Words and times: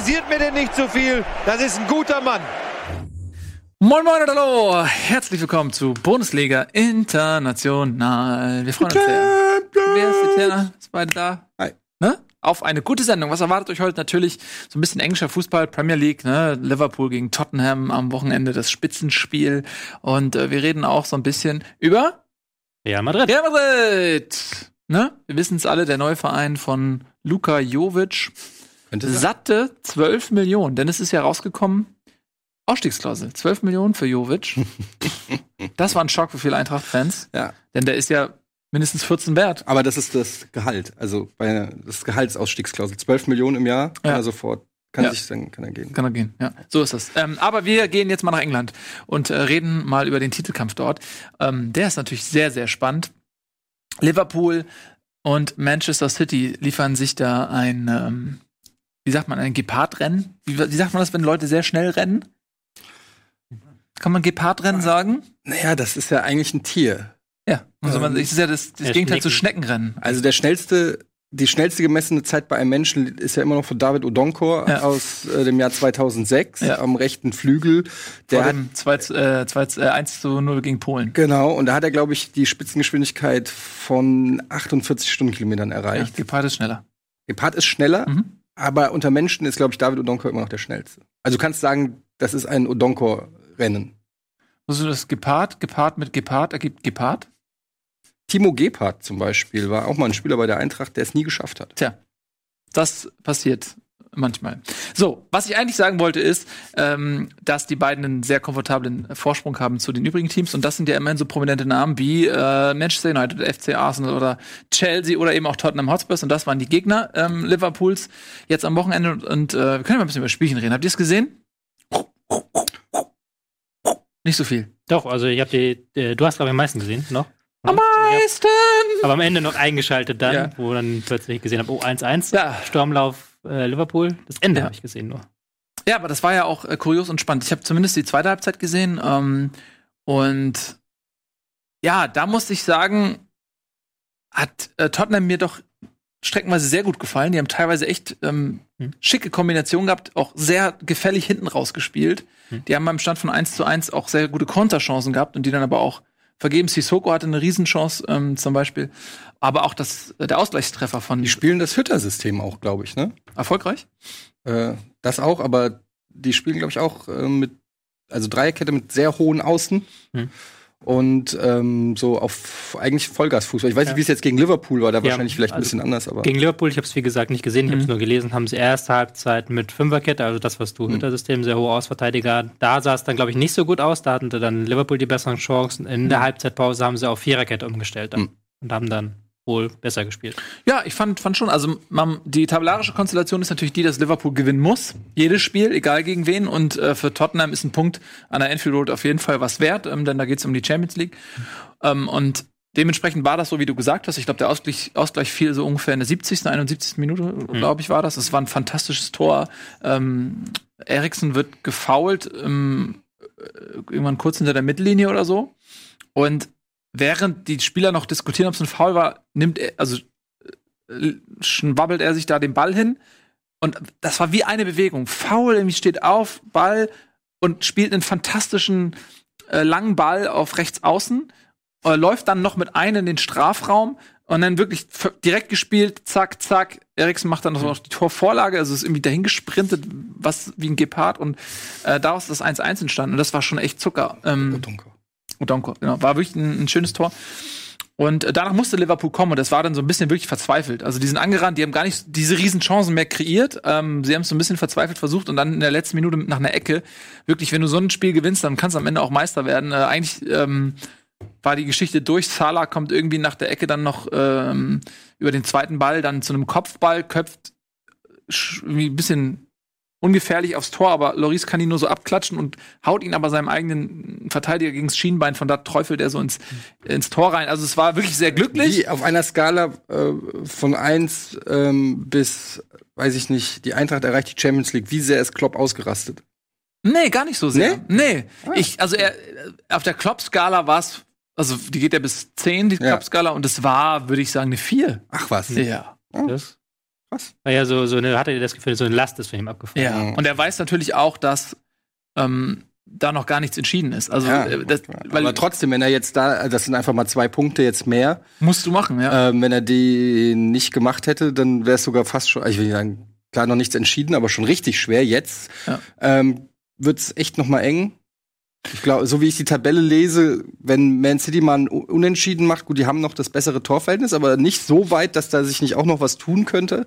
Kritisiert 0.00 0.30
mir 0.30 0.38
denn 0.38 0.54
nicht 0.54 0.74
zu 0.74 0.88
viel. 0.88 1.22
Das 1.44 1.60
ist 1.60 1.78
ein 1.78 1.86
guter 1.86 2.22
Mann. 2.22 2.40
Moin 3.80 4.02
Moin 4.02 4.22
und 4.22 4.30
Hallo, 4.30 4.82
herzlich 4.82 5.42
willkommen 5.42 5.74
zu 5.74 5.92
Bundesliga 5.92 6.62
International. 6.72 8.64
Wir 8.64 8.72
freuen 8.72 8.92
uns 8.92 9.04
sehr. 9.04 9.60
Wer 9.94 10.08
ist 10.08 10.24
Eterna? 10.32 10.72
Ist 10.78 10.90
beide 10.90 11.12
da? 11.12 11.50
Hi. 11.58 11.72
Ne? 11.98 12.18
Auf 12.40 12.62
eine 12.62 12.80
gute 12.80 13.04
Sendung. 13.04 13.28
Was 13.28 13.42
erwartet 13.42 13.68
euch 13.68 13.80
heute? 13.80 13.98
Natürlich 13.98 14.38
so 14.70 14.78
ein 14.78 14.80
bisschen 14.80 15.02
englischer 15.02 15.28
Fußball, 15.28 15.66
Premier 15.66 15.96
League, 15.96 16.24
ne? 16.24 16.54
Liverpool 16.54 17.10
gegen 17.10 17.30
Tottenham 17.30 17.90
am 17.90 18.10
Wochenende, 18.10 18.54
das 18.54 18.70
Spitzenspiel. 18.70 19.64
Und 20.00 20.34
äh, 20.34 20.50
wir 20.50 20.62
reden 20.62 20.86
auch 20.86 21.04
so 21.04 21.14
ein 21.14 21.22
bisschen 21.22 21.62
über 21.78 22.24
Real 22.88 23.02
Madrid. 23.02 23.28
Real 23.28 23.42
Madrid. 23.42 24.72
Ne? 24.88 25.12
Wir 25.26 25.36
wissen 25.36 25.56
es 25.56 25.66
alle, 25.66 25.84
der 25.84 25.98
neue 25.98 26.16
Verein 26.16 26.56
von 26.56 27.04
Luka 27.22 27.58
Jovic. 27.58 28.32
Satte 28.98 29.74
12 29.82 30.30
Millionen, 30.32 30.74
denn 30.76 30.88
es 30.88 31.00
ist 31.00 31.12
ja 31.12 31.22
rausgekommen, 31.22 31.86
Ausstiegsklausel, 32.66 33.32
12 33.32 33.62
Millionen 33.62 33.94
für 33.94 34.06
Jovic. 34.06 34.56
das 35.76 35.94
war 35.94 36.02
ein 36.04 36.08
Schock 36.08 36.30
für 36.30 36.38
viele 36.38 36.56
Eintracht-Fans, 36.56 37.28
Ja, 37.34 37.52
denn 37.74 37.84
der 37.84 37.96
ist 37.96 38.10
ja 38.10 38.34
mindestens 38.72 39.02
14 39.04 39.34
wert. 39.36 39.66
aber 39.66 39.82
das 39.82 39.96
ist 39.96 40.14
das 40.14 40.46
Gehalt. 40.52 40.92
Also 40.96 41.28
bei 41.38 41.70
das 41.84 42.04
Gehaltsausstiegsklausel. 42.04 42.96
12 42.96 43.26
Millionen 43.26 43.56
im 43.56 43.66
Jahr 43.66 43.90
kann 43.94 44.10
Ja. 44.12 44.16
er 44.18 44.22
sofort, 44.22 44.64
kann 44.92 45.04
Ja. 45.04 45.10
sich 45.10 45.26
dann 45.26 45.50
kann 45.50 45.64
er 45.64 45.72
gehen. 45.72 45.92
Kann 45.92 46.04
er 46.04 46.10
gehen, 46.12 46.34
ja. 46.40 46.52
So 46.68 46.82
ist 46.82 46.92
das. 46.92 47.10
Ähm, 47.16 47.38
aber 47.40 47.64
wir 47.64 47.88
gehen 47.88 48.08
jetzt 48.10 48.22
mal 48.22 48.30
nach 48.30 48.40
England 48.40 48.72
und 49.06 49.30
äh, 49.30 49.34
reden 49.34 49.84
mal 49.86 50.06
über 50.06 50.20
den 50.20 50.30
Titelkampf 50.30 50.74
dort. 50.74 51.00
Ähm, 51.40 51.72
der 51.72 51.88
ist 51.88 51.96
natürlich 51.96 52.24
sehr, 52.24 52.50
sehr 52.52 52.68
spannend. 52.68 53.10
Liverpool 54.00 54.64
und 55.22 55.58
Manchester 55.58 56.08
City 56.08 56.56
liefern 56.60 56.94
sich 56.96 57.14
da 57.16 57.46
ein, 57.48 57.88
ähm, 57.88 58.40
wie 59.04 59.10
sagt 59.12 59.28
man, 59.28 59.38
ein 59.38 59.54
Gepardrennen. 59.54 60.38
Wie, 60.46 60.58
wie 60.58 60.76
sagt 60.76 60.92
man 60.92 61.00
das, 61.00 61.12
wenn 61.12 61.22
Leute 61.22 61.46
sehr 61.46 61.62
schnell 61.62 61.90
rennen? 61.90 62.24
Kann 63.98 64.12
man 64.12 64.22
Gepardrennen 64.22 64.80
sagen? 64.80 65.22
Naja, 65.44 65.76
das 65.76 65.96
ist 65.96 66.10
ja 66.10 66.20
eigentlich 66.22 66.54
ein 66.54 66.62
Tier. 66.62 67.14
Ja. 67.48 67.62
Also 67.82 68.00
man, 68.00 68.12
Ähm, 68.16 68.18
das 68.22 68.32
ist 68.32 68.38
ja 68.38 68.46
das, 68.46 68.72
das 68.72 68.88
ja, 68.88 68.92
Gegenteil 68.92 69.20
zu 69.20 69.30
Schnecken. 69.30 69.62
Schneckenrennen. 69.62 69.94
Also 70.00 70.22
der 70.22 70.32
schnellste, 70.32 71.00
die 71.32 71.46
schnellste 71.46 71.82
gemessene 71.82 72.22
Zeit 72.22 72.48
bei 72.48 72.56
einem 72.56 72.70
Menschen 72.70 73.18
ist 73.18 73.36
ja 73.36 73.42
immer 73.42 73.56
noch 73.56 73.64
von 73.64 73.78
David 73.78 74.04
Odonkor 74.06 74.68
Ja. 74.68 74.80
aus 74.82 75.26
äh, 75.26 75.44
dem 75.44 75.60
Jahr 75.60 75.70
2006 75.70 76.60
Ja. 76.60 76.78
am 76.78 76.96
rechten 76.96 77.32
Flügel. 77.32 77.84
Der 78.30 78.38
Vor 78.38 78.44
hat, 78.46 78.52
dem 78.54 78.74
2, 78.74 78.94
äh, 78.94 79.46
2, 79.46 79.62
äh, 79.82 79.88
1 79.88 80.20
zu 80.22 80.40
0 80.40 80.62
gegen 80.62 80.80
Polen. 80.80 81.12
genau, 81.12 81.52
und 81.52 81.66
da 81.66 81.74
hat 81.74 81.84
er, 81.84 81.90
glaube 81.90 82.12
ich, 82.14 82.32
die 82.32 82.46
Spitzengeschwindigkeit 82.46 83.48
von 83.48 84.42
48 84.48 85.12
Stundenkilometern 85.12 85.70
Ja, 85.70 85.76
erreicht. 85.76 86.16
Gepard 86.16 86.44
ist 86.46 86.54
schneller. 86.54 86.84
Gepard 87.26 87.54
ist 87.54 87.64
schneller, 87.66 88.08
Mhm. 88.08 88.39
Aber 88.60 88.92
unter 88.92 89.10
Menschen 89.10 89.46
ist, 89.46 89.56
glaube 89.56 89.72
ich, 89.72 89.78
David 89.78 89.98
Odonkor 89.98 90.30
immer 90.30 90.42
noch 90.42 90.48
der 90.48 90.58
schnellste. 90.58 91.02
Also 91.22 91.38
du 91.38 91.42
kannst 91.42 91.60
sagen, 91.60 92.02
das 92.18 92.34
ist 92.34 92.46
ein 92.46 92.66
Odonkor-Rennen. 92.66 93.96
Wusstest 94.66 94.86
du 94.86 94.90
das 94.90 95.08
Gepard, 95.08 95.58
Gepard 95.60 95.98
mit 95.98 96.12
Gepard 96.12 96.52
ergibt 96.52 96.84
Gepard? 96.84 97.30
Timo 98.28 98.52
Gebhardt 98.52 99.02
zum 99.02 99.18
Beispiel 99.18 99.70
war 99.70 99.88
auch 99.88 99.96
mal 99.96 100.06
ein 100.06 100.14
Spieler 100.14 100.36
bei 100.36 100.46
der 100.46 100.58
Eintracht, 100.58 100.96
der 100.96 101.02
es 101.02 101.14
nie 101.14 101.24
geschafft 101.24 101.58
hat. 101.58 101.74
Tja, 101.74 101.98
das 102.72 103.10
passiert 103.24 103.76
manchmal. 104.14 104.60
So, 104.94 105.26
was 105.30 105.48
ich 105.48 105.56
eigentlich 105.56 105.76
sagen 105.76 106.00
wollte 106.00 106.20
ist, 106.20 106.48
ähm, 106.76 107.28
dass 107.42 107.66
die 107.66 107.76
beiden 107.76 108.04
einen 108.04 108.22
sehr 108.22 108.40
komfortablen 108.40 109.06
Vorsprung 109.14 109.58
haben 109.60 109.78
zu 109.78 109.92
den 109.92 110.04
übrigen 110.04 110.28
Teams 110.28 110.54
und 110.54 110.64
das 110.64 110.76
sind 110.76 110.88
ja 110.88 110.96
immerhin 110.96 111.16
so 111.16 111.24
prominente 111.24 111.64
Namen 111.66 111.98
wie 111.98 112.26
äh, 112.26 112.74
Manchester 112.74 113.10
United, 113.10 113.40
FC 113.56 113.74
Arsenal 113.76 114.14
oder 114.14 114.38
Chelsea 114.72 115.16
oder 115.18 115.34
eben 115.34 115.46
auch 115.46 115.56
Tottenham 115.56 115.90
Hotspurs 115.90 116.22
und 116.22 116.28
das 116.28 116.46
waren 116.46 116.58
die 116.58 116.66
Gegner 116.68 117.10
ähm, 117.14 117.44
Liverpools 117.44 118.08
jetzt 118.48 118.64
am 118.64 118.74
Wochenende 118.76 119.12
und, 119.12 119.24
und 119.24 119.54
äh, 119.54 119.78
wir 119.78 119.82
können 119.84 119.98
mal 119.98 120.04
ein 120.04 120.06
bisschen 120.08 120.22
über 120.22 120.28
Spielchen 120.28 120.58
reden. 120.58 120.72
Habt 120.72 120.84
ihr 120.84 120.88
es 120.88 120.96
gesehen? 120.96 121.44
Nicht 124.24 124.36
so 124.36 124.44
viel. 124.44 124.68
Doch, 124.88 125.06
also 125.06 125.26
ich 125.26 125.40
habe 125.40 125.50
die, 125.50 125.86
äh, 125.98 126.14
du 126.14 126.26
hast 126.26 126.36
glaube 126.36 126.48
ich 126.48 126.50
am 126.50 126.56
meisten 126.56 126.78
gesehen, 126.80 127.06
noch. 127.10 127.26
Am 127.62 127.76
meisten! 127.76 128.46
Aber 129.02 129.12
am 129.14 129.20
Ende 129.20 129.40
noch 129.40 129.54
eingeschaltet 129.54 130.20
dann, 130.22 130.34
Ja. 130.34 130.50
wo 130.56 130.72
dann 130.72 131.02
plötzlich 131.04 131.42
gesehen 131.42 131.58
habe, 131.58 131.70
oh 131.72 131.80
1-1, 131.80 132.34
Ja. 132.34 132.56
Sturmlauf 132.64 133.29
äh, 133.46 133.66
Liverpool. 133.66 134.16
Das 134.26 134.36
Ende 134.40 134.60
Ja. 134.60 134.64
habe 134.66 134.74
ich 134.74 134.82
gesehen 134.82 135.08
nur. 135.08 135.20
Ja, 135.88 135.96
aber 135.96 136.08
das 136.08 136.22
war 136.22 136.34
ja 136.34 136.44
auch 136.44 136.64
äh, 136.64 136.76
kurios 136.76 137.08
und 137.08 137.20
spannend. 137.20 137.44
Ich 137.44 137.52
habe 137.52 137.62
zumindest 137.62 137.96
die 137.96 138.04
zweite 138.04 138.28
Halbzeit 138.28 138.58
gesehen 138.58 139.00
ähm, 139.02 139.50
und 140.04 140.78
ja, 141.82 142.06
da 142.08 142.26
musste 142.26 142.52
ich 142.52 142.62
sagen, 142.62 143.18
hat 144.30 144.70
äh, 144.76 144.90
Tottenham 144.90 145.26
mir 145.26 145.38
doch 145.38 145.60
streckenweise 146.22 146.68
sehr 146.68 146.82
gut 146.82 147.00
gefallen. 147.00 147.32
Die 147.32 147.38
haben 147.38 147.48
teilweise 147.48 147.86
echt 147.86 148.18
ähm, 148.22 148.60
Hm. 148.78 148.92
schicke 149.00 149.30
Kombinationen 149.30 149.86
gehabt, 149.86 150.14
auch 150.16 150.32
sehr 150.34 150.72
gefällig 150.84 151.24
hinten 151.26 151.46
rausgespielt. 151.48 152.26
Hm. 152.50 152.64
Die 152.66 152.74
haben 152.76 152.84
beim 152.84 152.98
Stand 152.98 153.18
von 153.18 153.30
1 153.30 153.52
zu 153.56 153.64
1 153.64 153.90
auch 153.90 154.08
sehr 154.08 154.28
gute 154.28 154.46
Konterchancen 154.46 155.12
gehabt 155.12 155.36
und 155.36 155.44
die 155.46 155.50
dann 155.50 155.62
aber 155.62 155.80
auch 155.80 156.02
vergeben. 156.40 156.66
Sissoko 156.66 157.12
hatte 157.12 157.26
eine 157.26 157.40
Riesenchance 157.40 158.02
ähm, 158.08 158.36
zum 158.36 158.54
Beispiel. 158.54 158.90
Aber 159.38 159.64
auch 159.64 159.74
das, 159.74 160.14
äh, 160.18 160.26
der 160.26 160.38
Ausgleichstreffer 160.38 161.00
von 161.00 161.22
Die 161.22 161.28
spielen 161.28 161.60
das 161.60 161.76
Hütter-System 161.76 162.40
auch, 162.40 162.60
glaube 162.60 162.82
ich, 162.84 162.96
ne? 162.96 163.12
erfolgreich. 163.36 163.86
Äh, 164.44 164.72
das 165.02 165.20
auch, 165.20 165.38
aber 165.38 165.80
die 166.08 166.32
spielen, 166.32 166.58
glaube 166.58 166.70
ich, 166.70 166.78
auch 166.78 167.06
äh, 167.06 167.28
mit, 167.28 167.52
also 168.10 168.26
Dreierkette 168.26 168.72
mit 168.72 168.90
sehr 168.90 169.18
hohen 169.18 169.40
Außen. 169.40 169.86
Hm. 170.14 170.30
Und 170.82 171.38
ähm, 171.42 171.94
so 171.96 172.18
auf 172.18 172.74
eigentlich 172.80 173.08
Vollgasfußball. 173.08 173.70
Ich 173.70 173.76
weiß 173.76 173.84
Ja. 173.84 173.90
nicht, 173.92 173.96
wie 173.98 174.00
es 174.02 174.08
jetzt 174.08 174.22
gegen 174.22 174.38
Liverpool 174.38 174.80
war, 174.80 174.92
da 174.92 174.98
Ja, 174.98 175.04
wahrscheinlich 175.04 175.34
vielleicht 175.36 175.52
ein 175.52 175.56
also 175.56 175.66
bisschen 175.66 175.80
anders, 175.82 176.08
aber. 176.08 176.22
Gegen 176.22 176.38
Liverpool, 176.38 176.70
ich 176.70 176.78
habe 176.78 176.86
es 176.86 176.96
wie 176.96 177.02
gesagt 177.02 177.30
nicht 177.30 177.42
gesehen, 177.42 177.66
ich 177.66 177.72
habe 177.72 177.80
es 177.82 177.86
Mhm. 177.86 177.90
nur 177.90 177.98
gelesen, 177.98 178.32
haben 178.32 178.46
sie 178.46 178.56
erste 178.56 178.94
Halbzeit 178.94 179.50
mit 179.50 179.72
Fünferkette, 179.72 180.24
also 180.24 180.38
das, 180.38 180.58
was 180.58 180.72
du 180.72 180.88
Mhm. 180.88 180.94
Hütter-System, 180.94 181.44
sehr 181.44 181.58
hohe 181.58 181.70
Ausverteidiger. 181.70 182.50
Da 182.60 182.80
sah 182.80 182.94
es 182.94 183.04
dann, 183.04 183.16
glaube 183.16 183.30
ich, 183.30 183.36
nicht 183.36 183.52
so 183.52 183.66
gut 183.66 183.78
aus. 183.80 184.00
Da 184.00 184.14
hatten 184.14 184.30
dann 184.30 184.64
Liverpool 184.64 184.96
die 184.96 185.04
besseren 185.06 185.36
Chancen. 185.36 185.84
In 185.86 186.08
der 186.08 186.20
Halbzeitpause 186.20 186.82
haben 186.84 186.96
sie 186.96 187.08
auf 187.08 187.18
Viererkette 187.20 187.66
umgestellt 187.66 188.14
dann. 188.14 188.20
Mhm. 188.22 188.28
und 188.62 188.72
haben 188.72 188.88
dann 188.88 189.14
wohl 189.50 189.68
besser 189.68 190.04
gespielt. 190.04 190.36
Ja, 190.64 190.82
ich 190.84 190.94
fand, 190.94 191.20
fand 191.20 191.36
schon, 191.36 191.50
also 191.50 191.78
man, 191.88 192.20
die 192.24 192.46
tabellarische 192.46 192.92
Konstellation 192.92 193.42
ist 193.42 193.50
natürlich 193.50 193.72
die, 193.72 193.82
dass 193.82 193.98
Liverpool 193.98 194.32
gewinnen 194.32 194.60
muss. 194.60 194.94
Jedes 195.14 195.42
Spiel, 195.42 195.72
egal 195.72 196.02
gegen 196.04 196.26
wen. 196.26 196.46
Und 196.46 196.78
äh, 196.78 196.94
für 196.94 197.12
Tottenham 197.12 197.52
ist 197.52 197.64
ein 197.64 197.72
Punkt 197.72 198.00
an 198.28 198.40
der 198.40 198.50
Enfield 198.50 198.74
Road 198.74 198.90
auf 198.90 199.04
jeden 199.04 199.18
Fall 199.18 199.40
was 199.40 199.60
wert, 199.60 199.86
ähm, 199.86 200.04
denn 200.04 200.16
da 200.16 200.24
geht 200.24 200.38
es 200.38 200.44
um 200.44 200.54
die 200.54 200.62
Champions 200.64 200.96
League. 200.96 201.16
Ähm, 201.82 202.08
und 202.08 202.44
dementsprechend 202.76 203.24
war 203.24 203.36
das 203.36 203.48
so, 203.48 203.58
wie 203.58 203.66
du 203.66 203.74
gesagt 203.74 204.08
hast. 204.08 204.18
Ich 204.18 204.24
glaube, 204.24 204.38
der 204.38 204.48
Ausgleich, 204.48 204.92
Ausgleich 204.94 205.32
fiel 205.32 205.54
so 205.54 205.66
ungefähr 205.66 205.94
in 205.94 206.00
der 206.00 206.06
70., 206.06 206.46
71. 206.46 206.96
Minute, 206.98 207.34
glaube 207.52 207.80
ich, 207.80 207.90
war 207.90 208.02
das. 208.02 208.16
Es 208.16 208.32
war 208.32 208.40
ein 208.40 208.46
fantastisches 208.46 209.12
Tor. 209.12 209.48
Ähm, 209.82 210.44
Eriksen 210.86 211.34
wird 211.34 211.64
gefoult, 211.64 212.30
ähm, 212.42 213.02
äh, 213.20 213.74
irgendwann 213.90 214.18
kurz 214.18 214.38
hinter 214.38 214.52
der 214.52 214.62
Mittellinie 214.62 215.08
oder 215.08 215.24
so. 215.24 215.54
Und 216.12 216.48
während 216.92 217.48
die 217.48 217.60
Spieler 217.60 217.92
noch 217.92 218.06
diskutieren, 218.06 218.48
ob 218.48 218.54
es 218.54 218.60
ein 218.60 218.66
Foul 218.66 218.94
war, 218.94 219.24
nimmt 219.34 219.58
er, 219.58 219.74
also 219.76 219.98
äh, 220.88 221.12
schwabbelt 221.40 222.00
er 222.00 222.14
sich 222.14 222.26
da 222.26 222.38
den 222.38 222.54
Ball 222.54 222.74
hin. 222.74 222.98
Und 223.60 223.78
das 224.00 224.18
war 224.20 224.32
wie 224.32 224.44
eine 224.44 224.64
Bewegung. 224.64 225.06
Foul, 225.06 225.54
irgendwie 225.54 225.76
steht 225.76 226.02
auf, 226.02 226.40
Ball 226.52 226.90
und 227.40 227.64
spielt 227.64 227.92
einen 227.92 228.02
fantastischen 228.02 228.96
äh, 229.50 229.62
langen 229.62 229.96
Ball 229.96 230.28
auf 230.28 230.58
rechts 230.58 230.82
außen, 230.82 231.32
äh, 231.84 231.96
läuft 231.96 232.28
dann 232.28 232.42
noch 232.42 232.56
mit 232.56 232.74
einem 232.74 233.00
in 233.00 233.06
den 233.06 233.18
Strafraum 233.18 233.98
und 234.24 234.42
dann 234.42 234.58
wirklich 234.58 234.86
direkt 235.24 235.48
gespielt, 235.48 236.02
zack, 236.04 236.40
zack. 236.40 236.80
Eriksen 236.94 237.28
macht 237.28 237.44
dann 237.44 237.54
noch 237.54 237.78
die 237.78 237.90
Torvorlage, 237.90 238.58
also 238.58 238.72
ist 238.72 238.84
irgendwie 238.84 239.02
dahin 239.02 239.22
gesprintet, 239.22 239.84
was 240.14 240.52
wie 240.56 240.70
ein 240.70 240.76
Gepard 240.76 241.18
und 241.18 241.36
äh, 241.82 241.98
daraus 241.98 242.28
ist 242.28 242.40
das 242.40 242.58
1-1 242.58 242.82
entstanden 242.82 243.14
und 243.14 243.18
das 243.18 243.34
war 243.34 243.42
schon 243.42 243.58
echt 243.58 243.80
Zucker. 243.80 244.18
Ähm. 244.24 244.52
Odonko, 245.40 245.74
genau. 245.80 246.00
War 246.00 246.16
wirklich 246.16 246.36
ein, 246.36 246.62
ein 246.62 246.68
schönes 246.68 246.92
Tor. 246.92 247.12
Und 247.96 248.24
äh, 248.24 248.32
danach 248.32 248.54
musste 248.54 248.76
Liverpool 248.76 249.10
kommen 249.10 249.32
und 249.32 249.38
das 249.38 249.52
war 249.52 249.62
dann 249.62 249.74
so 249.74 249.82
ein 249.82 249.86
bisschen 249.86 250.08
wirklich 250.08 250.26
verzweifelt. 250.26 250.82
Also 250.82 250.98
die 250.98 251.06
sind 251.06 251.18
angerannt, 251.18 251.58
die 251.58 251.62
haben 251.62 251.72
gar 251.72 251.84
nicht 251.84 252.04
diese 252.06 252.38
riesen 252.38 252.60
Chancen 252.60 252.94
mehr 252.94 253.04
kreiert. 253.04 253.60
Ähm, 253.64 254.04
sie 254.04 254.14
haben 254.14 254.22
es 254.22 254.28
so 254.28 254.34
ein 254.34 254.38
bisschen 254.38 254.56
verzweifelt 254.56 254.96
versucht 254.96 255.28
und 255.28 255.36
dann 255.36 255.52
in 255.52 255.60
der 255.60 255.70
letzten 255.70 255.96
Minute 255.96 256.16
nach 256.16 256.38
einer 256.38 256.54
Ecke, 256.54 256.82
wirklich, 257.26 257.52
wenn 257.52 257.60
du 257.60 257.66
so 257.66 257.76
ein 257.76 257.90
Spiel 257.90 258.14
gewinnst, 258.14 258.42
dann 258.42 258.56
kannst 258.56 258.74
du 258.74 258.78
am 258.78 258.86
Ende 258.86 259.02
auch 259.02 259.10
Meister 259.10 259.44
werden. 259.44 259.72
Äh, 259.72 259.74
eigentlich 259.74 260.26
ähm, 260.30 260.76
war 261.42 261.56
die 261.56 261.66
Geschichte 261.66 262.00
durch. 262.00 262.28
Salah 262.28 262.64
kommt 262.64 262.90
irgendwie 262.90 263.18
nach 263.18 263.34
der 263.34 263.50
Ecke 263.50 263.66
dann 263.66 263.82
noch 263.82 264.08
ähm, 264.12 264.80
über 265.18 265.30
den 265.30 265.44
zweiten 265.44 265.78
Ball 265.78 266.00
dann 266.00 266.22
zu 266.22 266.32
einem 266.32 266.46
Kopfball, 266.46 267.04
köpft 267.04 267.52
irgendwie 268.62 268.86
ein 268.86 268.96
bisschen 268.96 269.49
ungefährlich 270.00 270.56
aufs 270.56 270.70
Tor, 270.70 270.90
aber 270.90 271.14
Loris 271.14 271.46
kann 271.46 271.60
ihn 271.60 271.68
nur 271.68 271.78
so 271.78 271.86
abklatschen 271.86 272.38
und 272.38 272.56
haut 272.84 273.04
ihn 273.04 273.14
aber 273.14 273.28
seinem 273.30 273.48
eigenen 273.48 274.28
Verteidiger 274.30 274.72
gegen 274.72 274.86
das 274.88 274.96
Schienbein, 274.96 275.34
von 275.34 275.46
da 275.46 275.58
träufelt 275.58 276.00
er 276.00 276.10
so 276.10 276.18
ins, 276.20 276.38
ins 276.84 277.10
Tor 277.10 277.32
rein. 277.34 277.48
Also 277.48 277.64
es 277.64 277.76
war 277.76 277.96
wirklich 277.96 278.16
sehr 278.16 278.32
glücklich. 278.32 278.78
Wie 278.78 278.88
auf 278.88 279.02
einer 279.02 279.22
Skala 279.22 279.74
äh, 279.88 280.12
von 280.44 280.74
1 280.74 281.40
ähm, 281.46 282.08
bis, 282.08 282.62
weiß 282.96 283.14
ich 283.14 283.28
nicht, 283.30 283.64
die 283.66 283.74
Eintracht 283.74 284.04
erreicht 284.04 284.36
die 284.36 284.40
Champions 284.40 284.72
League. 284.72 284.90
Wie 284.90 285.00
sehr 285.00 285.20
ist 285.20 285.34
Klopp 285.34 285.54
ausgerastet? 285.54 286.22
Nee, 286.82 287.10
gar 287.10 287.26
nicht 287.26 287.38
so 287.38 287.50
sehr. 287.50 287.84
Nee. 287.88 288.24
Ah. 288.46 288.52
Ich, 288.54 288.80
also 288.80 288.96
er, 288.96 289.12
auf 289.68 289.82
der 289.82 289.92
Klopp-Skala 289.92 290.66
war 290.66 290.78
es, 290.78 291.04
also 291.36 291.56
die 291.56 291.78
geht 291.78 291.92
ja 291.92 291.98
bis 291.98 292.34
10, 292.36 292.70
die 292.70 292.76
Ja. 292.76 292.88
Klopp-Skala, 292.92 293.30
und 293.30 293.44
es 293.44 293.62
war, 293.62 294.08
würde 294.08 294.22
ich 294.22 294.30
sagen, 294.30 294.48
eine 294.48 294.56
4. 294.56 295.04
Ach 295.10 295.30
was. 295.30 295.50
Ja. 295.50 295.98
Das 296.26 296.56
Krass. 297.10 297.34
Weil 297.44 297.54
ja 297.54 297.64
so, 297.64 297.86
so 297.86 297.96
eine, 297.96 298.18
hatte 298.18 298.30
er 298.30 298.40
das 298.40 298.54
Gefühl, 298.54 298.76
so 298.76 298.84
eine 298.84 298.94
Last 298.94 299.18
ist 299.18 299.28
von 299.28 299.38
ihm 299.38 299.48
abgefallen. 299.48 299.84
Ja. 299.84 300.14
Und 300.16 300.26
er 300.26 300.36
weiß 300.38 300.58
natürlich 300.58 300.94
auch, 300.94 301.16
dass 301.18 301.56
ähm, 302.16 302.64
da 302.86 303.12
noch 303.12 303.26
gar 303.26 303.40
nichts 303.40 303.56
entschieden 303.56 303.92
ist. 303.92 304.10
Also 304.10 304.28
Ja, 304.28 304.46
äh, 304.46 304.64
das, 304.64 304.82
weil 305.08 305.22
aber 305.26 305.34
trotzdem, 305.34 305.70
wenn 305.70 305.82
er 305.82 305.88
jetzt 305.88 306.16
da, 306.16 306.48
das 306.48 306.64
sind 306.64 306.74
einfach 306.74 306.92
mal 306.92 307.06
zwei 307.06 307.28
Punkte 307.28 307.62
jetzt 307.62 307.86
mehr. 307.86 308.20
musst 308.40 308.66
du 308.66 308.70
machen, 308.70 309.00
ja. 309.00 309.28
Ähm, 309.30 309.42
wenn 309.42 309.52
er 309.52 309.60
die 309.60 310.34
nicht 310.36 310.72
gemacht 310.72 311.06
hätte, 311.06 311.32
dann 311.32 311.66
wäre 311.66 311.76
es 311.76 311.84
sogar 311.84 312.04
fast 312.04 312.30
schon, 312.30 312.46
ich 312.46 312.56
will 312.56 312.64
nicht 312.64 312.72
sagen, 312.72 313.06
klar 313.32 313.46
noch 313.46 313.56
nichts 313.56 313.74
entschieden, 313.74 314.14
aber 314.14 314.28
schon 314.28 314.44
richtig 314.44 314.80
schwer. 314.80 315.04
Jetzt 315.04 315.50
Ja. 315.66 315.80
ähm, 316.00 316.48
wird's 316.78 317.12
echt 317.16 317.38
noch 317.38 317.46
mal 317.46 317.60
eng. 317.60 317.92
Ich 318.72 318.82
glaube, 318.82 319.06
so 319.06 319.20
wie 319.20 319.28
ich 319.28 319.36
die 319.36 319.44
Tabelle 319.44 319.80
lese, 319.80 320.44
wenn 320.58 321.00
Man 321.00 321.18
City 321.18 321.40
mal 321.40 321.66
Unentschieden 321.68 322.46
macht, 322.46 322.66
gut, 322.66 322.78
die 322.78 322.86
haben 322.86 323.00
noch 323.00 323.14
das 323.14 323.30
bessere 323.30 323.62
Torverhältnis, 323.62 324.12
aber 324.12 324.36
nicht 324.36 324.62
so 324.62 324.90
weit, 324.90 325.16
dass 325.16 325.30
da 325.30 325.44
sich 325.44 325.62
nicht 325.62 325.76
auch 325.76 325.86
noch 325.86 326.00
was 326.00 326.18
tun 326.18 326.44
könnte. 326.44 326.86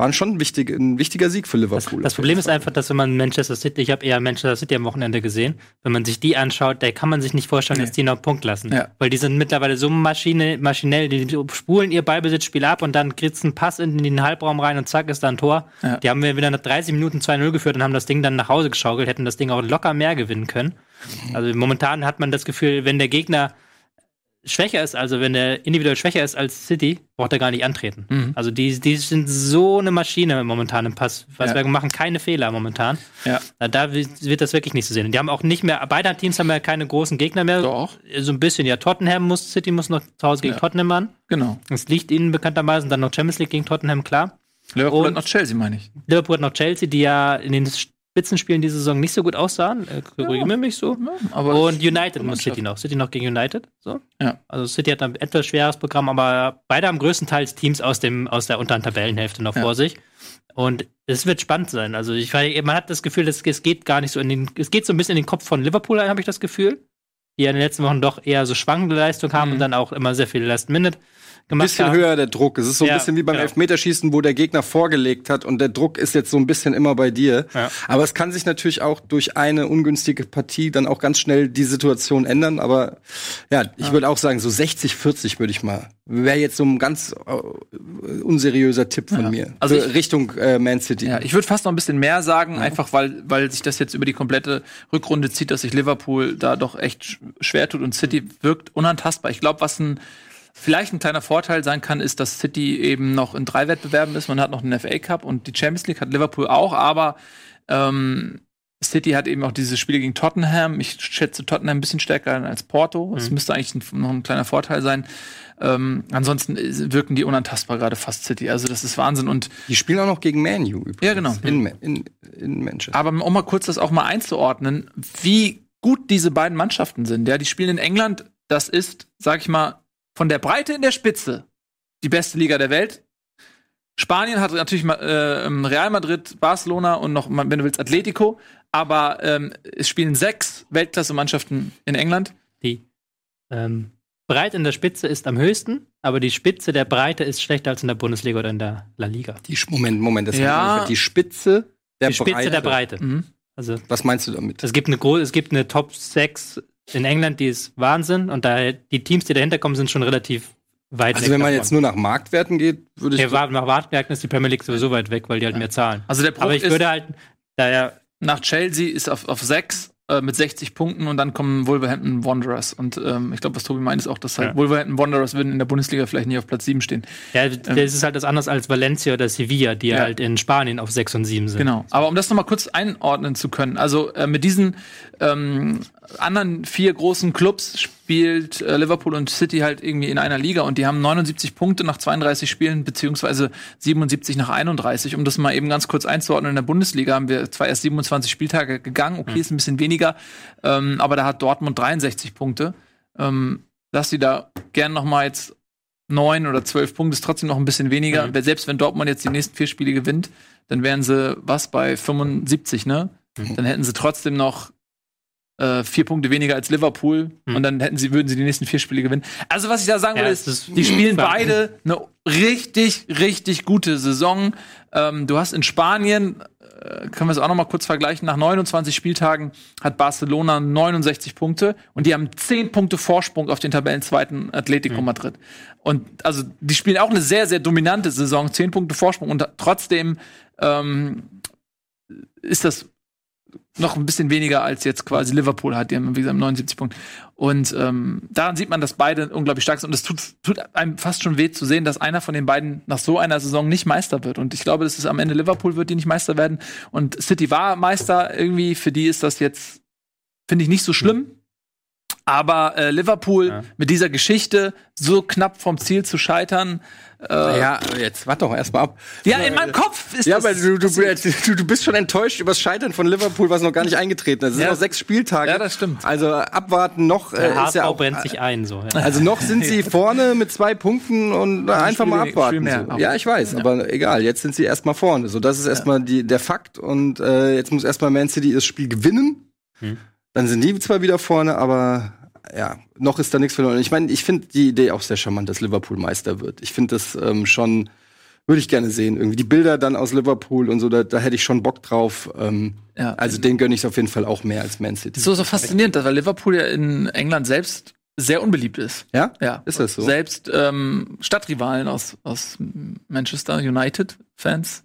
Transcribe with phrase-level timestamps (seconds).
[0.00, 2.02] War schon ein, wichtig, ein wichtiger Sieg für Das, Liverpool.
[2.02, 4.84] das Problem ist einfach, dass wenn man Manchester City, ich habe eher Manchester City am
[4.84, 7.84] Wochenende gesehen, wenn man sich die anschaut, da kann man sich nicht vorstellen, Nee.
[7.86, 8.72] dass die noch einen Punkt lassen.
[8.72, 8.88] Ja.
[8.98, 13.44] Weil die sind mittlerweile so Maschine, maschinell, die spulen ihr Ballbesitzspiel ab und dann kriegst
[13.44, 15.68] einen Pass in den Halbraum rein und zack ist da ein Tor.
[15.82, 15.98] Ja.
[15.98, 18.48] Die haben wir wieder nach 30 Minuten 2-0 geführt und haben das Ding dann nach
[18.48, 20.74] Hause geschaukelt, hätten das Ding auch locker mehr gewinnen können.
[21.34, 23.52] Also momentan hat man das Gefühl, wenn der Gegner
[24.44, 28.06] schwächer ist, also wenn er individuell schwächer ist als City, braucht er gar nicht antreten.
[28.08, 28.32] Mhm.
[28.34, 31.26] Also die, die sind so eine Maschine momentan im Pass.
[31.36, 31.62] Was Ja.
[31.64, 32.96] machen keine Fehler momentan.
[33.24, 33.40] ja.
[33.58, 35.06] Da, da wird das wirklich nicht zu sehen.
[35.06, 37.62] Und die haben auch nicht mehr, beide Teams haben ja keine großen Gegner mehr.
[37.62, 37.98] Doch.
[38.18, 40.60] So ein bisschen, ja, Tottenham muss, City muss noch zu Hause gegen Ja.
[40.60, 41.08] Tottenham an.
[41.28, 41.58] Genau.
[41.68, 44.38] Das liegt ihnen bekanntermaßen dann noch Champions League gegen Tottenham, klar.
[44.74, 45.90] Liverpool Und- hat noch Chelsea, meine ich.
[46.06, 47.66] Liverpool hat noch Chelsea, die ja in den
[48.12, 49.86] Spitzenspielen diese Saison nicht so gut aussahen.
[49.88, 50.96] Äh, Korrigiere mich so.
[51.30, 52.40] aber Und United muss.
[52.40, 52.76] City noch.
[52.76, 53.68] City noch gegen United.
[53.78, 54.00] So.
[54.20, 54.40] Ja.
[54.48, 58.46] Also City hat ein etwas schweres Programm, aber beide haben größtenteils Teams aus, dem, aus
[58.48, 59.62] der unteren Tabellenhälfte noch Ja.
[59.62, 59.96] vor sich.
[60.54, 61.94] Und es wird spannend sein.
[61.94, 64.70] Also ich, man hat das Gefühl, es, es geht gar nicht so in den, es
[64.72, 66.84] geht so ein bisschen in den Kopf von Liverpool, habe ich das Gefühl.
[67.38, 69.54] Die ja in den letzten Wochen doch eher so schwankende Leistung haben Mhm.
[69.54, 70.98] und dann auch immer sehr viel Last Minute
[71.50, 71.96] gemacht bisschen haben.
[71.96, 72.56] höher der Druck.
[72.58, 73.42] Es ist so ein Ja, bisschen wie beim genau.
[73.42, 76.94] Elfmeterschießen, wo der Gegner vorgelegt hat und der Druck ist jetzt so ein bisschen immer
[76.94, 77.46] bei dir.
[77.54, 77.70] Ja.
[77.88, 81.64] Aber es kann sich natürlich auch durch eine ungünstige Partie dann auch ganz schnell die
[81.64, 82.58] Situation ändern.
[82.58, 82.96] Aber
[83.50, 85.88] ja, ich würde auch sagen, so 60, 40 würde ich mal.
[86.06, 89.30] Wäre jetzt so ein ganz äh, unseriöser Tipp von Ja.
[89.30, 89.52] mir.
[89.60, 91.06] Also ich- Richtung äh, Man City.
[91.06, 93.94] Ja, ich würde fast noch ein bisschen mehr sagen, einfach weil, weil sich das jetzt
[93.94, 94.62] über die komplette
[94.92, 99.30] Rückrunde zieht, dass sich Liverpool da doch echt sch- schwer tut und City wirkt unantastbar.
[99.30, 100.00] Ich glaube, was ein
[100.60, 104.28] vielleicht ein kleiner Vorteil sein kann, ist, dass City eben noch in drei Wettbewerben ist.
[104.28, 107.16] Man hat noch den FA Cup und die Champions League hat Liverpool auch, aber
[107.68, 108.40] ähm,
[108.82, 110.80] City hat eben auch diese Spiele gegen Tottenham.
[110.80, 113.12] Ich schätze Tottenham ein bisschen stärker als Porto.
[113.14, 115.04] Das müsste eigentlich ein, noch ein kleiner Vorteil sein.
[115.60, 116.56] Ähm, ansonsten
[116.90, 118.48] wirken die unantastbar gerade fast City.
[118.48, 119.28] Also das ist Wahnsinn.
[119.28, 121.02] Und Die spielen auch noch gegen Man U übrigens.
[121.02, 121.36] Ja, genau.
[121.42, 122.04] In, in,
[122.38, 122.98] in Manchester.
[122.98, 124.90] aber um mal kurz das auch mal einzuordnen,
[125.22, 127.28] wie gut diese beiden Mannschaften sind.
[127.28, 128.24] Ja, die spielen in England.
[128.48, 129.80] Das ist, sag ich mal,
[130.20, 131.46] von der Breite in der Spitze
[132.04, 133.02] die beste Liga der Welt.
[133.98, 138.38] Spanien hat natürlich äh, Real Madrid, Barcelona und noch, wenn du willst, Atletico.
[138.70, 142.34] Aber ähm, es spielen sechs Weltklasse-Mannschaften in England.
[142.62, 142.84] Die
[143.50, 143.92] ähm,
[144.28, 147.82] Breite in der Spitze ist am höchsten, aber die Spitze der Breite ist schlechter als
[147.82, 149.36] in der Bundesliga oder in der La Liga.
[149.46, 150.80] Die, Moment, Moment, das Ja.
[150.80, 151.70] heißt, die Spitze
[152.02, 152.50] der Die Spitze Breite.
[152.50, 153.02] der Breite.
[153.02, 153.24] Mhm.
[153.56, 154.62] Also Was meinst du damit?
[154.62, 156.62] es gibt eine es gibt eine Top 6
[156.94, 160.50] in England, die ist Wahnsinn und da die Teams, die dahinter kommen, sind schon relativ
[160.90, 161.54] weit Also wenn man davon.
[161.56, 164.90] jetzt nur nach Marktwerten geht, würde ich Ja, nach Wartbergen ist die Premier League sowieso
[164.90, 166.02] weit weg, weil die halt mehr zahlen.
[166.08, 167.04] Also der Bruch Aber ich ist, würde halt,
[167.56, 171.66] da ja, nach Chelsea ist auf, auf sechs äh, mit 60 Punkten und dann kommen
[171.66, 172.72] Wolverhampton Wanderers.
[172.72, 174.56] Und ähm, ich glaube, was Tobi meint, ist auch, dass halt Ja.
[174.56, 177.02] Wolverhampton Wanderers würden in der Bundesliga vielleicht nicht auf Platz 7 stehen.
[177.32, 180.00] ja, das ist halt das anders als Valencia oder Sevilla, die Ja.
[180.00, 181.58] halt in Spanien auf 6 und 7 sind.
[181.58, 181.84] Genau.
[181.90, 184.76] Aber um das nochmal kurz einordnen zu können, also äh, mit diesen
[185.20, 185.80] ähm,
[186.18, 190.78] anderen vier großen Clubs spielt äh, Liverpool und City halt irgendwie in einer Liga und
[190.78, 195.14] die haben 79 Punkte nach 32 Spielen, beziehungsweise 77 nach 31.
[195.14, 198.28] Um das mal eben ganz kurz einzuordnen, in der Bundesliga haben wir zwar erst 27
[198.28, 200.16] Spieltage gegangen, okay, ist ein bisschen weniger,
[200.64, 202.74] ähm, aber da hat Dortmund 63 Punkte.
[203.16, 203.62] Ähm,
[203.92, 205.54] dass sie da gern noch mal jetzt
[206.08, 208.26] neun oder zwölf Punkte ist trotzdem noch ein bisschen weniger.
[208.26, 208.42] Mhm.
[208.42, 210.30] Selbst wenn Dortmund jetzt die nächsten vier Spiele gewinnt,
[210.66, 213.10] dann wären sie was bei 75, ne?
[213.38, 213.54] Mhm.
[213.54, 214.72] Dann hätten sie trotzdem noch
[215.60, 217.56] äh, vier Punkte weniger als Liverpool Mhm.
[217.56, 219.22] und dann hätten sie, würden sie die nächsten vier Spiele gewinnen.
[219.48, 223.64] Also was ich da sagen Ja, will, ist, ist- die spielen beide eine richtig, richtig
[223.64, 224.54] gute Saison.
[224.92, 226.36] Ähm, du hast in Spanien,
[226.80, 229.52] äh, können wir es auch noch mal kurz vergleichen, nach 29 Spieltagen
[229.82, 235.34] hat Barcelona 69 Punkte und die haben 10 Punkte Vorsprung auf den Tabellenzweiten Atletico Madrid.
[235.82, 240.18] Und also die spielen auch eine sehr, sehr dominante Saison, 10 Punkte Vorsprung und trotzdem
[240.60, 241.22] ähm,
[242.42, 242.86] ist das
[243.78, 246.96] noch ein bisschen weniger als jetzt quasi Liverpool hat, die haben wie gesagt 79 Punkte.
[247.34, 249.88] Und ähm, daran sieht man, dass beide unglaublich stark sind.
[249.88, 252.82] Und es tut, tut einem fast schon weh zu sehen, dass einer von den beiden
[252.86, 254.38] nach so einer Saison nicht Meister wird.
[254.38, 256.58] Und ich glaube, das ist am Ende Liverpool wird, die nicht Meister werden.
[256.90, 258.38] Und City war Meister.
[258.38, 259.80] Irgendwie für die ist das jetzt,
[260.48, 261.39] finde ich, nicht so schlimm.
[262.30, 263.62] Aber äh, Liverpool Ja.
[263.76, 266.80] mit dieser Geschichte so knapp vom Ziel zu scheitern,
[267.28, 268.98] ja, aber jetzt warte doch erstmal ab.
[269.26, 272.40] ja, in meinem Kopf ist Ja, das aber du, du, du, du bist schon enttäuscht
[272.40, 274.52] über das Scheitern von Liverpool, was noch gar nicht eingetreten ist.
[274.52, 274.70] Es sind Ja.
[274.70, 275.50] noch sechs Spieltage.
[275.50, 276.02] Ja, das stimmt.
[276.02, 277.32] Also abwarten noch.
[277.32, 278.82] Der Äh, ist HSV ja auch, brennt sich ein, so.
[278.94, 279.00] Ja.
[279.00, 282.88] also noch sind sie vorne mit zwei Punkten und einfach mal Spiel- abwarten.
[282.92, 282.96] So.
[282.98, 284.22] Ja, ich weiß, aber egal.
[284.22, 285.28] Jetzt sind sie erstmal vorne.
[285.28, 288.64] So, das ist erstmal die, der Fakt und äh, jetzt muss erstmal Man City das
[288.64, 289.52] Spiel gewinnen.
[289.80, 289.98] Hm.
[290.32, 292.14] Dann sind die zwar wieder vorne, aber
[292.56, 293.78] ja, noch ist da nichts verloren.
[293.78, 296.60] Ich meine, ich finde die Idee auch sehr charmant, dass Liverpool Meister wird.
[296.62, 297.90] Ich finde das ähm, schon,
[298.46, 299.16] würde ich gerne sehen.
[299.16, 302.30] Irgendwie die Bilder dann aus Liverpool und so, da, da hätte ich schon Bock drauf.
[302.38, 303.14] Ähm, Ja.
[303.14, 305.20] Also den gönne ich auf jeden Fall auch mehr als Man City.
[305.20, 309.06] so, so faszinierend, weil Liverpool ja in England selbst sehr unbeliebt ist.
[309.14, 309.32] Ja?
[309.40, 309.62] Ja.
[309.64, 310.02] Ist das so?
[310.02, 312.58] Selbst ähm, Stadtrivalen aus, aus
[313.08, 314.84] Manchester United-Fans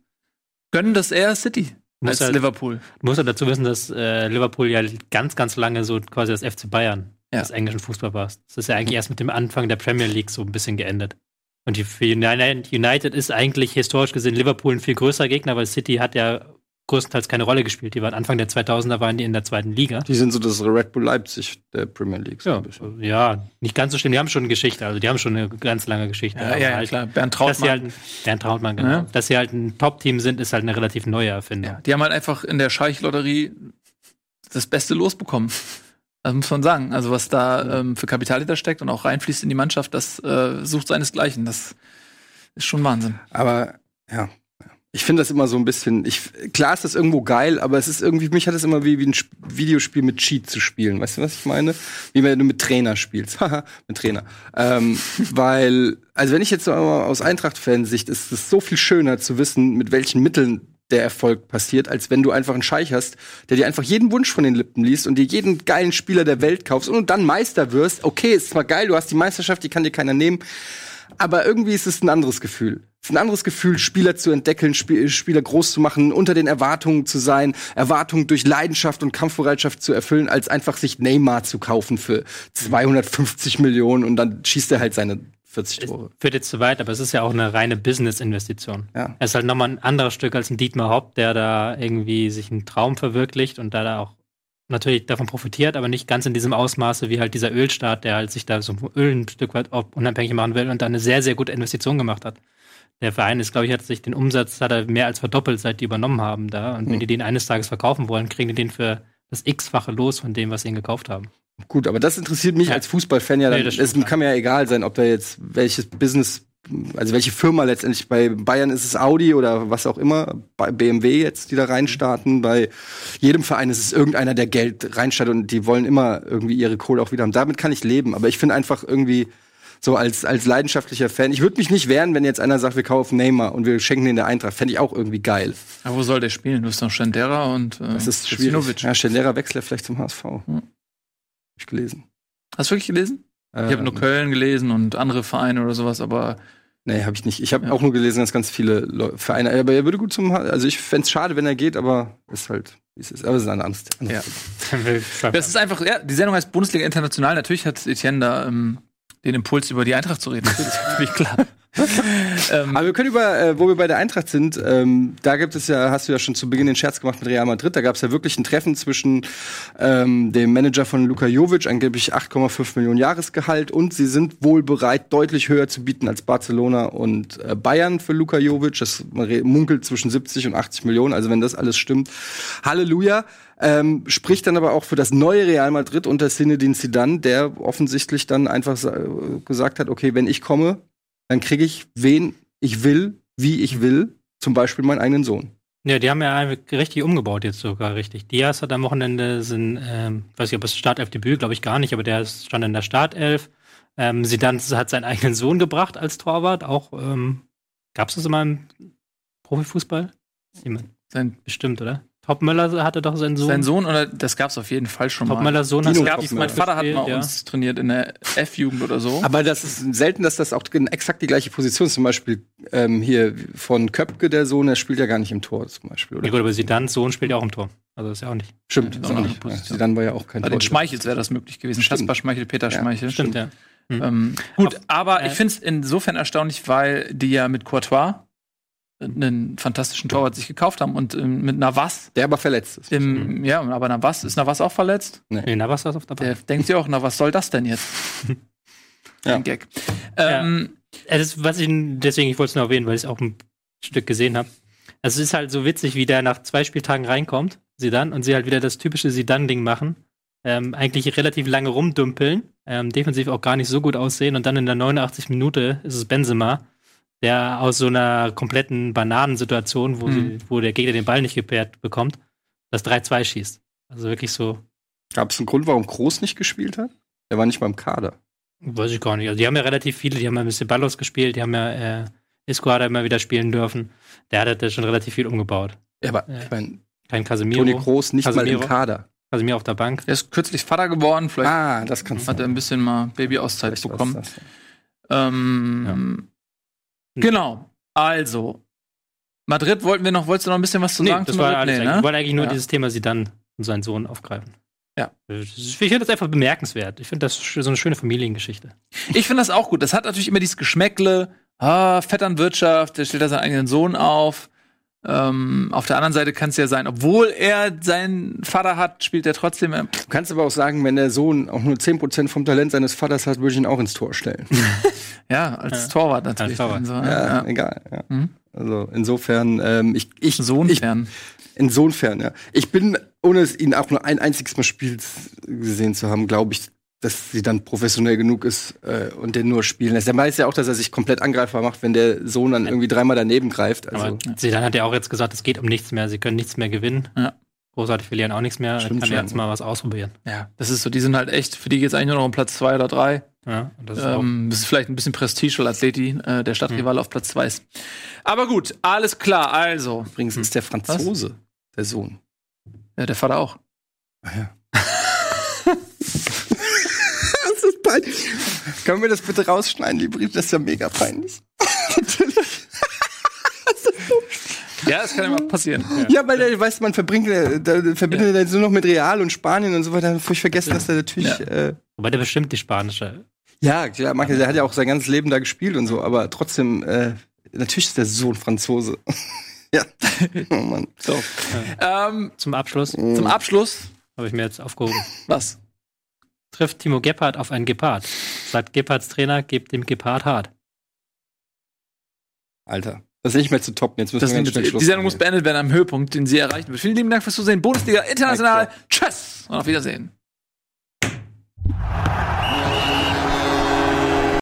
[0.72, 2.80] gönnen das eher City Muss als halt- Liverpool.
[3.00, 4.82] Du musst ja dazu wissen, dass äh, Liverpool ja
[5.12, 7.42] ganz, ganz lange so quasi das FC Bayern Ja.
[7.42, 8.26] des englischen Fußballs war.
[8.26, 11.16] Das ist ja eigentlich erst mit dem Anfang der Premier League so ein bisschen geendet.
[11.68, 16.46] Und United, ist eigentlich historisch gesehen Liverpool ein viel größerer Gegner, weil City hat ja
[16.88, 17.96] größtenteils keine Rolle gespielt.
[17.96, 20.02] Die waren Anfang der 2000er waren die in der zweiten Liga.
[20.02, 22.44] Die sind so das Red Bull Leipzig der Premier League.
[22.44, 23.02] so Ja, ein bisschen.
[23.04, 24.12] ja, nicht ganz so schlimm.
[24.12, 26.40] Die haben schon eine Geschichte, also die haben schon eine ganz lange Geschichte.
[26.40, 27.08] Ja, ja, halt, klar.
[27.08, 27.70] Bernd Dass sie Trautmann.
[27.72, 27.94] halt, ein-
[28.26, 28.90] Bernd Trautmann, genau.
[28.90, 29.06] Ja.
[29.12, 31.72] Dass sie halt ein Top-Team sind, ist halt eine relativ neue Erfindung.
[31.72, 33.52] Ja, die haben halt einfach in der Scheich-Lotterie
[34.54, 35.50] das Beste losbekommen.
[36.26, 36.92] Das muss man sagen.
[36.92, 40.18] Also was da ähm, für Kapital hinter steckt und auch reinfließt in die Mannschaft, das
[40.24, 41.46] äh, sucht seinesgleichen.
[41.46, 41.76] Das
[42.56, 43.20] ist schon Wahnsinn.
[43.30, 43.76] Aber
[44.12, 44.28] ja.
[44.92, 46.04] Ich finde das immer so ein bisschen.
[46.04, 48.98] Ich, klar ist das irgendwo geil, aber es ist irgendwie, mich hat es immer wie,
[48.98, 51.00] wie ein Sp Videospiel mit Cheat zu spielen.
[51.00, 51.76] Weißt du, was ich meine?
[52.14, 53.40] Wie wenn du mit Trainer spielst.
[53.40, 54.24] Haha, mit Trainer.
[54.58, 54.98] Ähm,
[55.32, 59.76] weil, also wenn ich jetzt so aus Eintracht-Fansicht, ist es so viel schöner zu wissen,
[59.76, 63.18] mit welchen Mitteln der Erfolg passiert, als wenn du einfach einen Scheich hast,
[63.50, 66.42] der dir einfach jeden Wunsch von den Lippen liest und dir jeden geilen Spieler der
[66.42, 68.04] Welt kaufst und dann Meister wirst.
[68.04, 70.40] Okay, ist zwar geil, du hast die Meisterschaft, die kann dir keiner nehmen.
[71.18, 72.84] Aber irgendwie ist es ein anderes Gefühl.
[73.02, 76.48] Es ist ein anderes Gefühl, Spieler zu entdecken, Sp Spieler groß zu machen, unter den
[76.48, 81.60] Erwartungen zu sein, Erwartungen durch Leidenschaft und Kampfbereitschaft zu erfüllen, als einfach sich Neymar zu
[81.60, 82.24] kaufen für
[82.54, 85.20] 250 Millionen und dann schießt er halt seine
[85.56, 86.12] 40 Tore.
[86.20, 88.90] Führt jetzt zu weit, aber es ist ja auch eine reine Business-Investition.
[88.96, 89.16] Ja.
[89.20, 92.52] Es ist halt nochmal ein anderes Stück als ein Dietmar Hopp, der da irgendwie sich
[92.52, 94.14] einen Traum verwirklicht und da, da auch
[94.68, 98.32] natürlich davon profitiert, aber nicht ganz in diesem Ausmaße wie halt dieser Ölstaat, der halt
[98.32, 101.36] sich da so Öl ein Stück weit unabhängig machen will und da eine sehr, sehr
[101.36, 102.38] gute Investition gemacht hat.
[103.02, 105.82] Der Verein ist, glaube ich, hat sich den Umsatz hat er mehr als verdoppelt, seit
[105.82, 106.78] die übernommen haben da.
[106.78, 107.00] Und wenn Mhm.
[107.00, 110.50] die den eines Tages verkaufen wollen, kriegen die den für das X-fache los von dem,
[110.50, 111.30] was sie ihn gekauft haben.
[111.68, 113.50] Gut, aber das interessiert mich als Fußballfan ja.
[113.50, 116.46] Nee, Dann, stimmt, es kann mir ja egal sein, ob da jetzt welches Business,
[116.98, 121.22] also welche Firma letztendlich bei Bayern ist es Audi oder was auch immer, bei BMW
[121.22, 122.42] jetzt, die da reinstarten.
[122.42, 122.70] Bei
[123.20, 127.02] jedem Verein ist es irgendeiner, der Geld reinstartet und die wollen immer irgendwie ihre Kohle
[127.02, 127.32] auch wieder haben.
[127.32, 128.16] Damit kann ich leben.
[128.16, 129.28] Aber ich finde einfach irgendwie
[129.80, 132.84] so als, als leidenschaftlicher Fan, ich würde mich nicht wehren, wenn jetzt einer sagt, wir
[132.84, 134.54] kaufen Neymar und wir schenken den der Eintracht.
[134.56, 135.54] Fände ich auch irgendwie geil.
[135.84, 136.64] Aber wo soll der spielen?
[136.64, 138.82] Du hast noch Schendera und äh, Das ist schwierig.
[138.82, 140.26] Ja, Schnellerer Wechsler vielleicht zum HSV.
[141.56, 142.04] Hab ich gelesen.
[142.58, 143.24] Hast du wirklich gelesen?
[143.54, 146.36] Ich habe nur Ähm, Köln gelesen und andere Vereine oder sowas, aber
[146.88, 147.42] Nee, habe ich nicht.
[147.42, 147.72] Ich habe Ja.
[147.72, 150.78] auch nur gelesen, dass ganz viele Leu- Vereine, aber er würde gut zum, also ich
[150.80, 153.26] fänd's schade, wenn er geht, aber ist halt, wie es ist.
[153.26, 154.22] Aber es ist ein anderes Ja.
[155.32, 157.34] das ist einfach, ja, die Sendung heißt Bundesliga International.
[157.34, 158.78] Natürlich hat Etienne da ähm,
[159.24, 160.46] den Impuls, über die Eintracht zu reden.
[160.46, 161.48] Das ist natürlich klar.
[162.52, 165.56] ähm, Aber wir können über, äh, wo wir bei der Eintracht sind, ähm, da gibt
[165.56, 167.82] es ja, hast du ja schon zu Beginn den Scherz gemacht mit Real Madrid, da
[167.82, 169.26] gab es ja wirklich ein Treffen zwischen
[169.78, 175.12] ähm, dem Manager von Luka Jovic, angeblich 8,5 Millionen Jahresgehalt und sie sind wohl bereit,
[175.12, 178.80] deutlich höher zu bieten als Barcelona und äh, Bayern für Luka Jovic.
[178.80, 179.04] Das
[179.44, 182.10] munkelt zwischen 70 und 80 Millionen, also wenn das alles stimmt,
[182.64, 183.26] Halleluja.
[183.60, 188.28] Ähm, spricht dann aber auch für das neue Real Madrid unter Zinedine Zidane, der offensichtlich
[188.28, 188.98] dann einfach sa-
[189.46, 190.82] gesagt hat, okay, wenn ich komme,
[191.28, 195.52] dann kriege ich wen ich will, wie ich will, zum Beispiel meinen eigenen Sohn.
[195.86, 198.28] Ja, die haben ja richtig umgebaut jetzt sogar richtig.
[198.28, 201.94] Diaz hat am Wochenende sind, ähm, weiß nicht, ob es Startelf-Debüt, glaube ich gar nicht,
[201.94, 203.52] aber der ist- stand in der Startelf.
[203.98, 206.64] Ähm, hat seinen eigenen Sohn gebracht als Torwart.
[206.64, 207.44] Auch ähm,
[207.94, 208.68] gab es das immer im
[209.44, 210.12] Profifußball?
[211.08, 212.04] Sein, bestimmt, oder?
[212.26, 213.48] Topmöller hatte doch seinen Sohn.
[213.48, 215.36] sein Sohn, oder das gab's auf jeden Fall schon mal.
[215.36, 217.18] Topmöllers Sohn hat Gab's, mein Vater hat mal ja.
[217.18, 219.22] uns trainiert in der F-Jugend oder so.
[219.24, 221.94] Aber das ist selten, dass das auch exakt die gleiche Position ist.
[221.94, 225.68] Zum Beispiel ähm, hier von Köpke, der Sohn, der spielt ja gar nicht im Tor
[225.68, 226.32] zum Beispiel, Ja oder?
[226.32, 227.70] gut, aber Zidanes Sohn spielt ja auch im Tor.
[227.96, 228.54] Also ist ja auch nicht.
[228.70, 229.34] Stimmt, Ja, ist das ist auch nicht.
[229.36, 229.68] Ja, Position.
[229.78, 230.62] Zidane war ja auch kein Bei den.
[230.62, 231.82] Schmeichels wäre das möglich gewesen.
[231.82, 232.00] Stimmt.
[232.00, 233.12] Kaspar Schmeichel, Peter Ja, Schmeichel.
[233.12, 233.50] Stimmt, ja.
[233.88, 234.02] Mhm.
[234.04, 238.16] Ähm, gut, aber äh, ich finde es insofern erstaunlich, weil die ja mit Courtois
[239.00, 242.92] einen fantastischen Torwart sich gekauft haben und ähm, mit Navas Der aber verletzt ist.
[242.92, 245.22] im, ja, aber Navas, ist Navas auch verletzt?
[245.30, 246.48] Nee, na, was ist auf der Der Bank?
[246.48, 247.86] denkt sich auch, na, was soll das denn jetzt?
[249.26, 249.36] Ja.
[249.36, 249.68] Ein Gag.
[250.18, 253.20] Ähm, Es ist, was ich, deswegen, ich wollte es nur erwähnen, weil ich es auch
[253.20, 253.36] ein
[253.84, 254.48] Stück gesehen habe.
[255.02, 258.24] Also es ist halt so witzig, wie der nach zwei Spieltagen reinkommt, sie dann, und
[258.24, 259.96] sie halt wieder das typische Sidan-Ding machen.
[260.44, 264.58] Ähm, eigentlich relativ lange rumdümpeln, ähm, defensiv auch gar nicht so gut aussehen und dann
[264.58, 266.68] in der 89 Minute ist es Benzema,
[267.26, 271.82] der aus so einer kompletten Bananensituation, wo, sie, wo der Gegner den Ball nicht gepaart
[271.82, 272.18] bekommt,
[272.72, 273.62] das 3-2 schießt.
[273.90, 274.60] Also wirklich so,
[275.14, 276.92] Gab es einen Grund, warum Groß nicht gespielt hat?
[277.30, 278.14] Er war nicht mal im Kader.
[278.60, 279.28] Weiß ich gar nicht.
[279.30, 281.54] Also die haben ja relativ viele, die haben ja ein bisschen Ballos gespielt, die haben
[281.54, 282.06] ja äh,
[282.48, 283.92] Isco hat ja immer wieder spielen dürfen.
[284.32, 285.78] Der hat ja schon relativ viel umgebaut.
[286.04, 286.42] Ja, aber Ja.
[286.44, 286.80] ich meine,
[287.10, 287.64] Kein Casemiro.
[287.64, 288.62] Toni Groß nicht mal Casemiro.
[288.62, 289.10] im Kader.
[289.32, 290.04] Casemiro auf der Bank.
[290.06, 293.80] er ist kürzlich Vater geworden, vielleicht Ah, das kannst hat er ein bisschen mal Baby-Auszeit
[293.82, 294.14] bekommen.
[294.16, 294.32] das.
[295.10, 296.28] Ähm,
[297.16, 297.70] Genau.
[297.94, 298.62] Also,
[299.48, 301.26] Madrid wollten wir noch, wolltest du noch ein bisschen was zu Nee, sagen?
[301.26, 301.62] das zu war Madrid?
[301.62, 301.74] alles.
[301.76, 301.92] Nee, eigentlich.
[301.94, 301.98] ne?
[302.00, 302.50] Ich wollte eigentlich nur Ja.
[302.52, 304.54] dieses Thema sie dann und seinen Sohn aufgreifen.
[304.98, 305.12] Ja.
[305.28, 307.00] Ich finde das einfach bemerkenswert.
[307.00, 308.70] Ich finde das so eine schöne Familiengeschichte.
[309.14, 309.82] Ich finde das auch gut.
[309.84, 314.50] Das hat natürlich immer dieses Geschmäckle, ah, Vetternwirtschaft, der stellt da seinen eigenen Sohn auf.
[315.08, 319.26] Ähm, auf der anderen Seite kann es ja sein, obwohl er seinen Vater hat, spielt
[319.26, 319.74] er trotzdem.
[319.74, 322.94] äh, Du kannst aber auch sagen, wenn der Sohn auch nur 10% vom Talent seines
[322.94, 324.46] Vaters hat, würde ich ihn auch ins Tor stellen.
[325.28, 325.88] Ja, als Ja.
[325.90, 326.60] Torwart natürlich.
[326.60, 326.86] Als Torwart.
[326.86, 327.46] So, ja, ja.
[327.46, 327.82] egal.
[327.92, 328.04] Ja.
[328.10, 328.30] Mhm.
[328.54, 331.08] Also insofern, ähm, ich, ich, Sohn ich, fern.
[331.56, 332.32] insofern, ja.
[332.54, 334.98] Ich bin, ohne es ihn auch nur ein einziges Mal Spiel
[335.48, 336.68] gesehen zu haben, glaube ich,
[337.02, 340.08] dass sie dann professionell genug ist äh, und den nur spielen lässt.
[340.08, 342.88] Der weiß ja auch, dass er sich komplett angreifbar macht, wenn der Sohn dann irgendwie
[342.88, 343.92] dreimal daneben greift.
[343.92, 346.10] Also, Aber Zidane hat ja auch jetzt gesagt, es geht um nichts mehr.
[346.10, 347.10] Sie können nichts mehr gewinnen.
[347.18, 347.34] Ja.
[347.74, 348.80] Großartig verlieren auch nichts mehr.
[348.80, 349.18] Stimmt kann schon.
[349.18, 350.12] jetzt mal was ausprobieren.
[350.26, 352.32] Ja, das ist so, die sind halt echt, für die geht's eigentlich nur noch um
[352.32, 353.24] Platz zwei oder drei.
[353.46, 356.44] Ja, und das ist auch, Ähm, das ist vielleicht ein bisschen Prestige, weil Atleti äh,
[356.44, 357.64] der Stadtrivale auf Platz zwei ist.
[358.24, 359.52] Aber gut, alles klar.
[359.54, 361.36] Also, übrigens ist der Franzose,
[361.76, 362.20] der Sohn.
[362.98, 363.58] ja, der Vater auch.
[364.24, 364.50] Ah, ja.
[368.02, 368.86] Das peinlich.
[368.86, 370.32] Können wir das bitte rausschneiden, die Brief?
[370.34, 371.42] Das ist ja mega peinlich.
[374.88, 375.84] Ja, das kann ja mal passieren.
[376.10, 379.32] Ja, weil der, weißt man verbringt, äh, da verbindet er so noch mit Real und
[379.32, 380.10] Spanien und so weiter.
[380.10, 381.40] Dann ich vergessen, dass der natürlich.
[381.40, 381.46] Ja.
[381.46, 383.26] Ja, äh, wobei der bestimmt die spanische.
[383.62, 386.30] ja klar, mag, der hat ja auch sein ganzes Leben da gespielt und so, aber
[386.30, 387.14] trotzdem, äh,
[387.52, 388.98] natürlich ist der Sohn Franzose.
[389.74, 389.84] ja.
[390.52, 390.88] Oh Mann.
[391.00, 391.22] So.
[391.80, 393.78] Ähm, Zum Abschluss zum Abschluss,
[394.18, 394.96] habe ich mir jetzt aufgehoben.
[395.28, 395.58] was?
[396.56, 398.06] trifft Timo Gebhardt auf einen Gepard.
[398.52, 400.52] Sagt Gebhardts Trainer, gebt dem Gepard hart.
[402.66, 403.02] Alter.
[403.24, 404.00] Das ist nicht mehr zu toppen.
[404.00, 406.28] Jetzt müssen das wir ganz schnell Schluss Die Sendung muss beendet werden am Höhepunkt, den
[406.28, 406.80] sie erreichen wird.
[406.80, 407.62] Vielen lieben Dank fürs Zusehen.
[407.62, 408.70] Bundesliga International.
[408.90, 410.12] Tschüss und auf Wiedersehen.